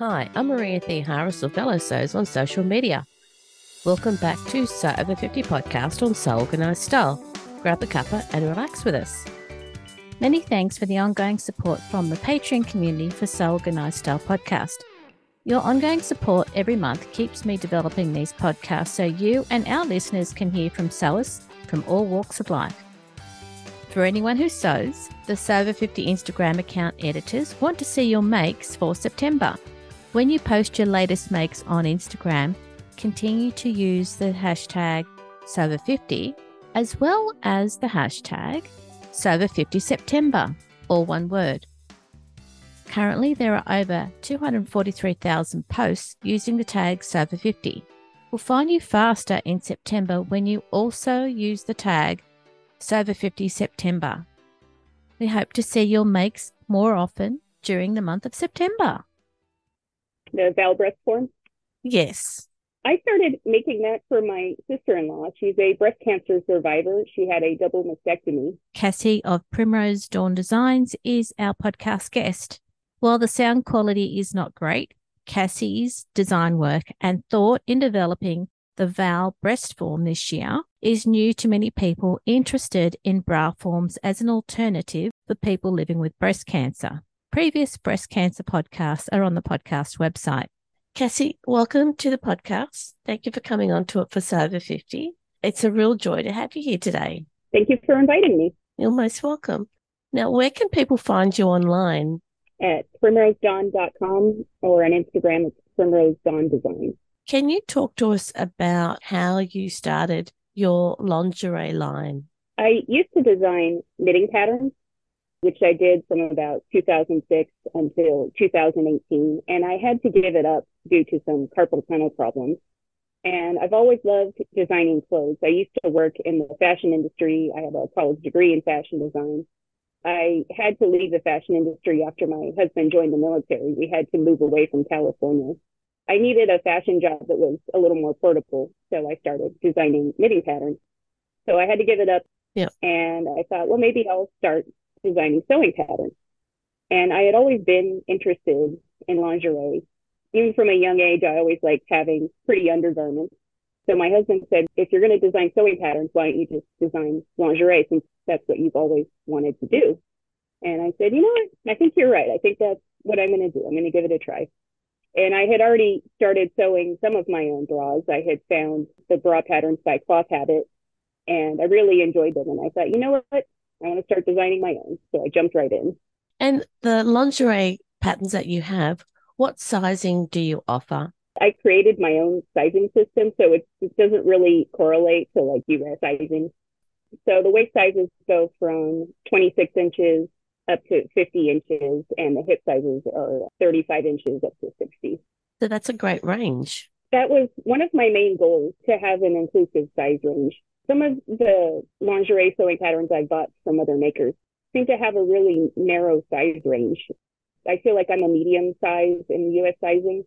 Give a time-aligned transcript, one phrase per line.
[0.00, 3.04] Hi, I'm Maria Theoharis of Fellow Sews on social media.
[3.84, 7.22] Welcome back to Sew Over 50 podcast on Sew Organised Style.
[7.60, 9.26] Grab a cuppa and relax with us.
[10.18, 14.78] Many thanks for the ongoing support from the Patreon community for Sew Organised Style podcast.
[15.44, 20.32] Your ongoing support every month keeps me developing these podcasts so you and our listeners
[20.32, 22.84] can hear from sewers from all walks of life.
[23.90, 28.22] For anyone who sews, the Sew Over 50 Instagram account editors want to see your
[28.22, 29.58] makes for September.
[30.12, 32.56] When you post your latest makes on Instagram,
[32.96, 35.06] continue to use the hashtag
[35.44, 36.34] SEW50
[36.74, 38.64] as well as the hashtag
[39.12, 40.56] SEW50September,
[40.88, 41.64] all one word.
[42.86, 47.82] Currently, there are over 243,000 posts using the tag SEW50.
[48.32, 52.20] We'll find you faster in September when you also use the tag
[52.80, 54.26] SEW50September.
[55.20, 59.04] We hope to see your makes more often during the month of September
[60.32, 61.28] the Val breast form?
[61.82, 62.46] Yes.
[62.84, 65.26] I started making that for my sister in law.
[65.38, 67.04] She's a breast cancer survivor.
[67.14, 68.56] She had a double mastectomy.
[68.72, 72.60] Cassie of Primrose Dawn Designs is our podcast guest.
[73.00, 74.94] While the sound quality is not great,
[75.26, 81.34] Cassie's design work and thought in developing the Val breast form this year is new
[81.34, 86.46] to many people interested in bra forms as an alternative for people living with breast
[86.46, 87.02] cancer.
[87.32, 90.46] Previous breast cancer podcasts are on the podcast website.
[90.96, 92.94] Cassie, welcome to the podcast.
[93.06, 95.12] Thank you for coming on to it for Sew Over 50.
[95.44, 97.26] It's a real joy to have you here today.
[97.52, 98.54] Thank you for inviting me.
[98.78, 99.68] You're most welcome.
[100.12, 102.20] Now, where can people find you online?
[102.60, 106.94] At primrosedawn.com or on Instagram, it's Primrose Dawn Design.
[107.28, 112.24] Can you talk to us about how you started your lingerie line?
[112.58, 114.72] I used to design knitting patterns
[115.40, 119.40] which I did from about 2006 until 2018.
[119.48, 122.58] And I had to give it up due to some carpal tunnel problems.
[123.24, 125.36] And I've always loved designing clothes.
[125.42, 127.50] I used to work in the fashion industry.
[127.54, 129.46] I have a college degree in fashion design.
[130.04, 133.74] I had to leave the fashion industry after my husband joined the military.
[133.76, 135.54] We had to move away from California.
[136.08, 138.70] I needed a fashion job that was a little more portable.
[138.90, 140.78] So I started designing knitting patterns.
[141.46, 142.22] So I had to give it up.
[142.54, 142.68] Yeah.
[142.82, 144.64] And I thought, well, maybe I'll start
[145.04, 146.12] designing sewing patterns.
[146.90, 149.82] And I had always been interested in lingerie.
[150.32, 153.34] Even from a young age, I always liked having pretty undergarments.
[153.88, 156.66] So my husband said, if you're going to design sewing patterns, why don't you just
[156.80, 159.98] design lingerie since that's what you've always wanted to do?
[160.62, 161.72] And I said, you know what?
[161.72, 162.30] I think you're right.
[162.32, 163.64] I think that's what I'm going to do.
[163.64, 164.48] I'm going to give it a try.
[165.16, 168.02] And I had already started sewing some of my own bras.
[168.08, 170.68] I had found the bra patterns by Cloth Habit
[171.26, 172.48] and I really enjoyed them.
[172.48, 173.46] And I thought, you know what?
[173.82, 174.98] I want to start designing my own.
[175.12, 175.96] So I jumped right in.
[176.38, 179.04] And the lingerie patterns that you have,
[179.36, 181.12] what sizing do you offer?
[181.40, 185.98] I created my own sizing system, so it, it doesn't really correlate to like US
[186.00, 186.50] sizing.
[187.26, 190.28] So the waist sizes go from 26 inches
[190.70, 195.20] up to 50 inches, and the hip sizes are 35 inches up to 60.
[195.60, 196.90] So that's a great range.
[197.12, 200.60] That was one of my main goals to have an inclusive size range.
[200.90, 204.34] Some of the lingerie sewing patterns I bought from other makers
[204.72, 206.98] seem to have a really narrow size range.
[207.68, 210.24] I feel like I'm a medium size in US sizing,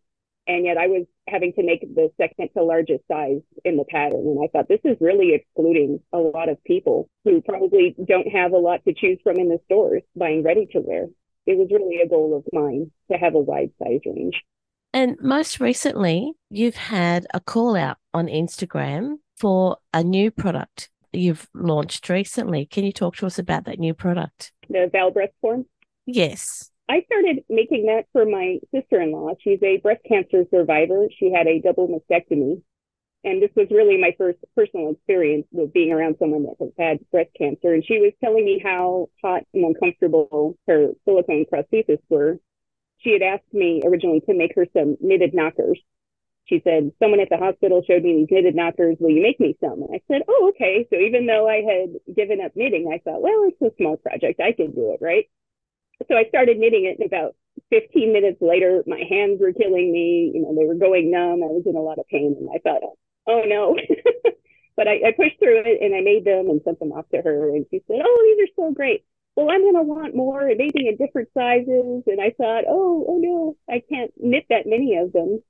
[0.47, 4.21] and yet I was having to make the second to largest size in the pattern.
[4.21, 8.53] And I thought this is really excluding a lot of people who probably don't have
[8.53, 11.07] a lot to choose from in the stores buying ready to wear.
[11.45, 14.41] It was really a goal of mine to have a wide size range.
[14.93, 21.47] And most recently, you've had a call out on Instagram for a new product you've
[21.53, 22.65] launched recently.
[22.65, 24.51] Can you talk to us about that new product?
[24.69, 25.65] The Val breast form?
[26.05, 26.69] Yes.
[26.89, 29.29] I started making that for my sister in law.
[29.41, 31.07] She's a breast cancer survivor.
[31.17, 32.61] She had a double mastectomy.
[33.23, 37.09] And this was really my first personal experience with being around someone that has had
[37.09, 37.73] breast cancer.
[37.73, 42.37] And she was telling me how hot and uncomfortable her silicone prosthesis were.
[43.03, 45.79] She had asked me originally to make her some knitted knockers
[46.45, 48.97] she said, someone at the hospital showed me these knitted knockers.
[48.99, 49.81] Will you make me some?
[49.81, 50.85] And I said, oh, okay.
[50.89, 54.41] So even though I had given up knitting, I thought, well, it's a small project.
[54.41, 55.29] I can do it, right?
[56.09, 57.35] So I started knitting it and about
[57.69, 60.31] 15 minutes later, my hands were killing me.
[60.33, 61.43] You know, they were going numb.
[61.43, 62.81] I was in a lot of pain and I thought,
[63.25, 63.77] oh no.
[64.75, 67.21] but I, I pushed through it and I made them and sent them off to
[67.21, 67.55] her.
[67.55, 69.05] And she said, oh, these are so great.
[69.35, 72.03] Well, I'm going to want more and maybe in different sizes.
[72.05, 75.41] And I thought, oh, oh no, I can't knit that many of them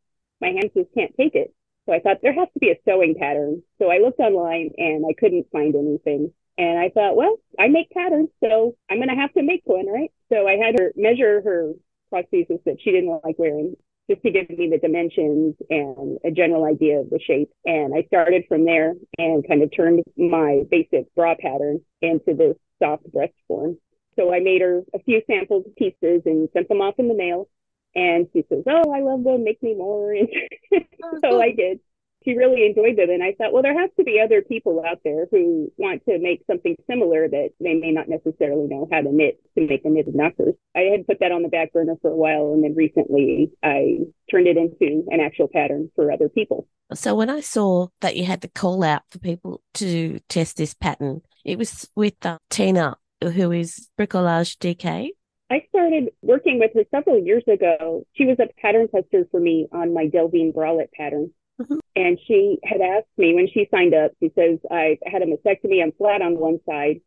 [0.44, 1.54] my hands just can't take it.
[1.86, 3.64] So I thought there has to be a sewing pattern.
[3.80, 6.32] So I looked online and I couldn't find anything.
[6.58, 9.88] And I thought, well, I make patterns, so I'm going to have to make one,
[9.88, 10.12] right?
[10.32, 11.74] So I had her measure her
[12.14, 13.76] prosthesis that she didn't like wearing.
[14.10, 17.50] just to give me the dimensions and a general idea of the shape.
[17.66, 22.58] And I started from there and kind of turned my basic bra pattern into this
[22.84, 23.78] soft breast form.
[24.16, 27.50] So I made her a few sample pieces and sent them off in the mail.
[27.96, 29.44] And she says, Oh, I love them.
[29.44, 30.14] Make me more.
[30.72, 31.80] And oh, so I did
[32.24, 33.10] she really enjoyed them.
[33.10, 36.20] And I thought, well, there has to be other people out there who want to
[36.20, 39.90] make something similar that they may not necessarily know how to knit to make a
[39.90, 40.54] knitted knocker.
[40.76, 42.54] I had put that on the back burner for a while.
[42.54, 44.00] And then recently I
[44.32, 46.68] turned it into an actual pattern for other people.
[46.94, 50.74] So when I saw that you had to call out for people to test this
[50.74, 55.10] pattern, it was with uh, Tina, who is Bricolage DK.
[55.50, 58.06] I started working with her several years ago.
[58.14, 61.32] She was a pattern tester for me on my Delvine bralette pattern.
[61.62, 61.78] Mm-hmm.
[61.96, 65.84] And she had asked me when she signed up, she says, I had a mastectomy.
[65.84, 67.02] I'm flat on one side.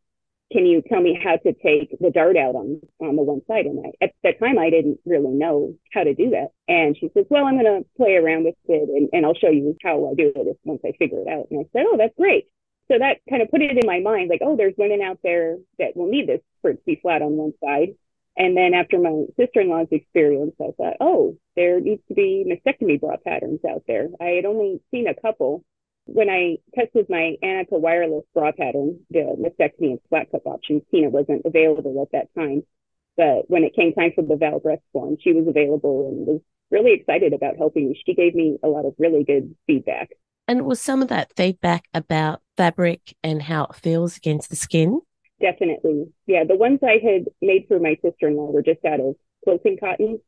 [0.53, 3.67] Can you tell me how to take the dart out on, on the one side?
[3.67, 6.51] And I, at that time, I didn't really know how to do that.
[6.69, 9.51] And she says, well, I'm going to play around with it and, and I'll show
[9.51, 11.49] you how I do it once I figure it out.
[11.51, 12.47] And I said, oh, that's great.
[12.91, 15.57] So that kind of put it in my mind, like, oh, there's women out there
[15.79, 17.97] that will need this for it to be flat on one side.
[18.37, 23.17] And then after my sister-in-law's experience, I thought, oh, there needs to be mastectomy bra
[23.17, 24.09] patterns out there.
[24.21, 25.65] I had only seen a couple.
[26.05, 31.09] When I tested my Annika wireless bra pattern, the mastectomy and flat cup option, Tina
[31.09, 32.63] wasn't available at that time.
[33.17, 36.41] But when it came time for the Val breast form, she was available and was
[36.71, 38.03] really excited about helping me.
[38.05, 40.11] She gave me a lot of really good feedback.
[40.49, 45.01] And was some of that feedback about fabric and how it feels against the skin?
[45.41, 46.07] Definitely.
[46.27, 46.45] Yeah.
[46.45, 49.79] The ones I had made for my sister in law were just out of quilting
[49.79, 50.21] cotton.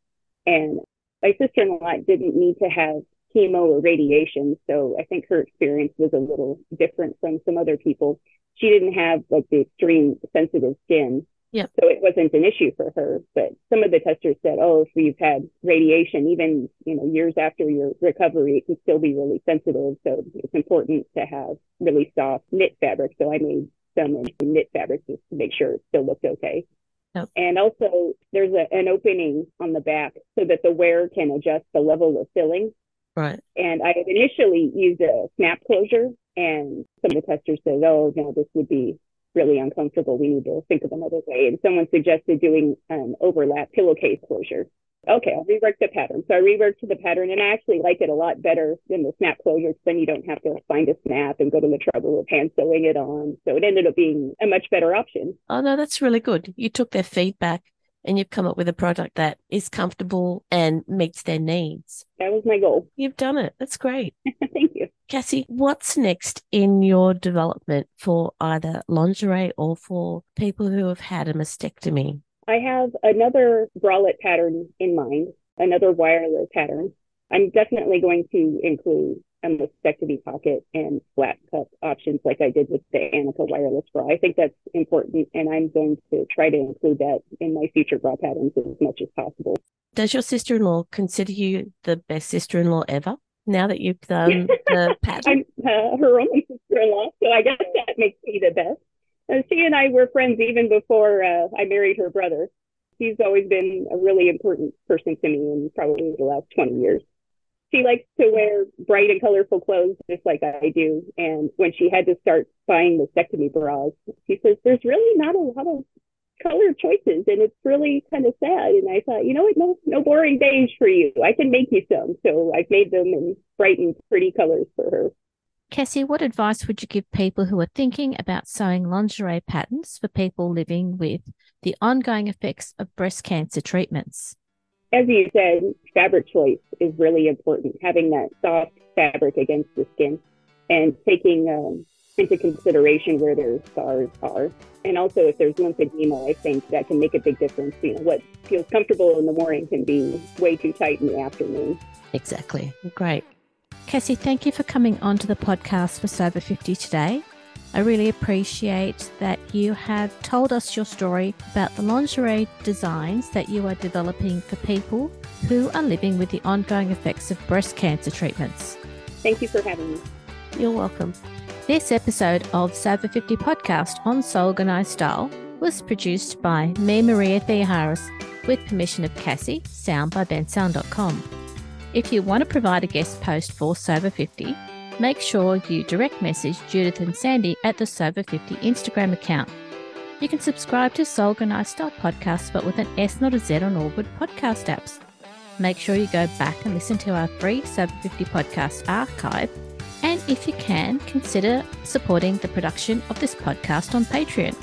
[0.44, 0.80] And
[1.22, 3.02] my sister in law didn't need to have
[3.34, 4.56] chemo or radiation.
[4.68, 8.20] So I think her experience was a little different from some other people.
[8.56, 11.26] She didn't have like the extreme sensitive skin.
[11.50, 11.66] Yeah.
[11.80, 13.20] So it wasn't an issue for her.
[13.34, 17.34] But some of the testers said, oh, if you've had radiation, even, you know, years
[17.38, 19.96] after your recovery, it can still be really sensitive.
[20.04, 23.12] So it's important to have really soft knit fabric.
[23.18, 23.68] So I made
[23.98, 26.66] some knit fabric just to make sure it still looked okay.
[27.14, 27.30] Yep.
[27.36, 31.64] And also there's a, an opening on the back so that the wearer can adjust
[31.72, 32.72] the level of filling.
[33.16, 33.40] Right.
[33.56, 38.32] And I initially used a snap closure and some of the testers said, oh, no,
[38.36, 38.98] this would be
[39.38, 40.18] really uncomfortable.
[40.18, 41.46] We need to think of another way.
[41.46, 44.66] And someone suggested doing an overlap pillowcase closure
[45.08, 46.22] okay, I'll rework the pattern.
[46.28, 49.12] So I reworked the pattern and I actually like it a lot better than the
[49.18, 51.78] snap closure because then you don't have to find a snap and go to the
[51.78, 53.36] trouble of hand sewing it on.
[53.46, 55.36] So it ended up being a much better option.
[55.48, 56.52] Oh, no, that's really good.
[56.56, 57.62] You took their feedback
[58.04, 62.06] and you've come up with a product that is comfortable and meets their needs.
[62.18, 62.88] That was my goal.
[62.96, 63.54] You've done it.
[63.58, 64.14] That's great.
[64.52, 64.87] Thank you.
[65.08, 71.28] Cassie, what's next in your development for either lingerie or for people who have had
[71.28, 72.20] a mastectomy?
[72.46, 76.92] I have another bralette pattern in mind, another wireless pattern.
[77.32, 82.68] I'm definitely going to include a mastectomy pocket and flat cup options like I did
[82.68, 84.12] with the Annika wireless bra.
[84.12, 87.98] I think that's important, and I'm going to try to include that in my future
[87.98, 89.56] bra patterns as much as possible.
[89.94, 93.16] Does your sister in law consider you the best sister in law ever?
[93.48, 97.40] Now that you've done the pattern, I'm uh, her only sister in law, so I
[97.40, 98.78] guess that makes me the best.
[99.30, 102.48] And she and I were friends even before uh, I married her brother.
[102.98, 107.02] She's always been a really important person to me in probably the last 20 years.
[107.72, 111.02] She likes to wear bright and colorful clothes just like I do.
[111.16, 113.92] And when she had to start buying mastectomy bras,
[114.26, 115.84] she says, there's really not a lot of
[116.42, 118.70] color choices and it's really kind of sad.
[118.70, 121.12] And I thought, you know what, no, no boring days for you.
[121.24, 122.16] I can make you some.
[122.24, 125.08] So I've made them in bright and pretty colors for her.
[125.70, 130.08] Cassie, what advice would you give people who are thinking about sewing lingerie patterns for
[130.08, 131.20] people living with
[131.62, 134.34] the ongoing effects of breast cancer treatments?
[134.92, 140.18] As you said, fabric choice is really important, having that soft fabric against the skin
[140.70, 141.84] and taking um,
[142.18, 144.50] into consideration where their scars are.
[144.84, 147.74] And also, if there's lymphedema, I think that can make a big difference.
[147.82, 151.20] You know, what feels comfortable in the morning can be way too tight in the
[151.20, 151.78] afternoon.
[152.12, 152.72] Exactly.
[152.94, 153.24] Great.
[153.86, 157.22] Cassie, thank you for coming onto the podcast for Sew Over 50 today.
[157.74, 163.48] I really appreciate that you have told us your story about the lingerie designs that
[163.48, 165.10] you are developing for people
[165.48, 168.76] who are living with the ongoing effects of breast cancer treatments.
[169.22, 170.00] Thank you for having me.
[170.58, 171.12] You're welcome.
[171.68, 178.00] This episode of Over 50 podcast on Organised Style was produced by me, Maria Theoharis,
[178.46, 181.22] with permission of Cassie, sound by bensound.com.
[181.92, 184.56] If you want to provide a guest post for Sew Over 50,
[184.98, 189.50] make sure you direct message Judith and Sandy at the Sew Over 50 Instagram account.
[190.20, 193.76] You can subscribe to Organised Style Podcast, but with an S, not a Z on
[193.76, 195.00] all good podcast apps.
[195.58, 199.50] make sure you go back and listen to our free Sew Over 50 podcast archive.
[200.02, 204.56] And if you can, consider supporting the production of this podcast on Patreon.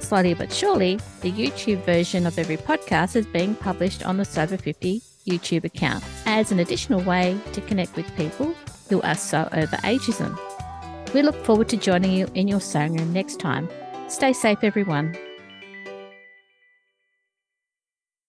[0.00, 4.42] Slowly but surely, the YouTube version of every podcast is being published on the Sew
[4.42, 8.54] Over 50 YouTube account as an additional way to connect with people
[8.88, 10.38] who are so over ageism.
[11.14, 13.68] We look forward to joining you in your sewing room next time.
[14.08, 15.16] Stay safe, everyone.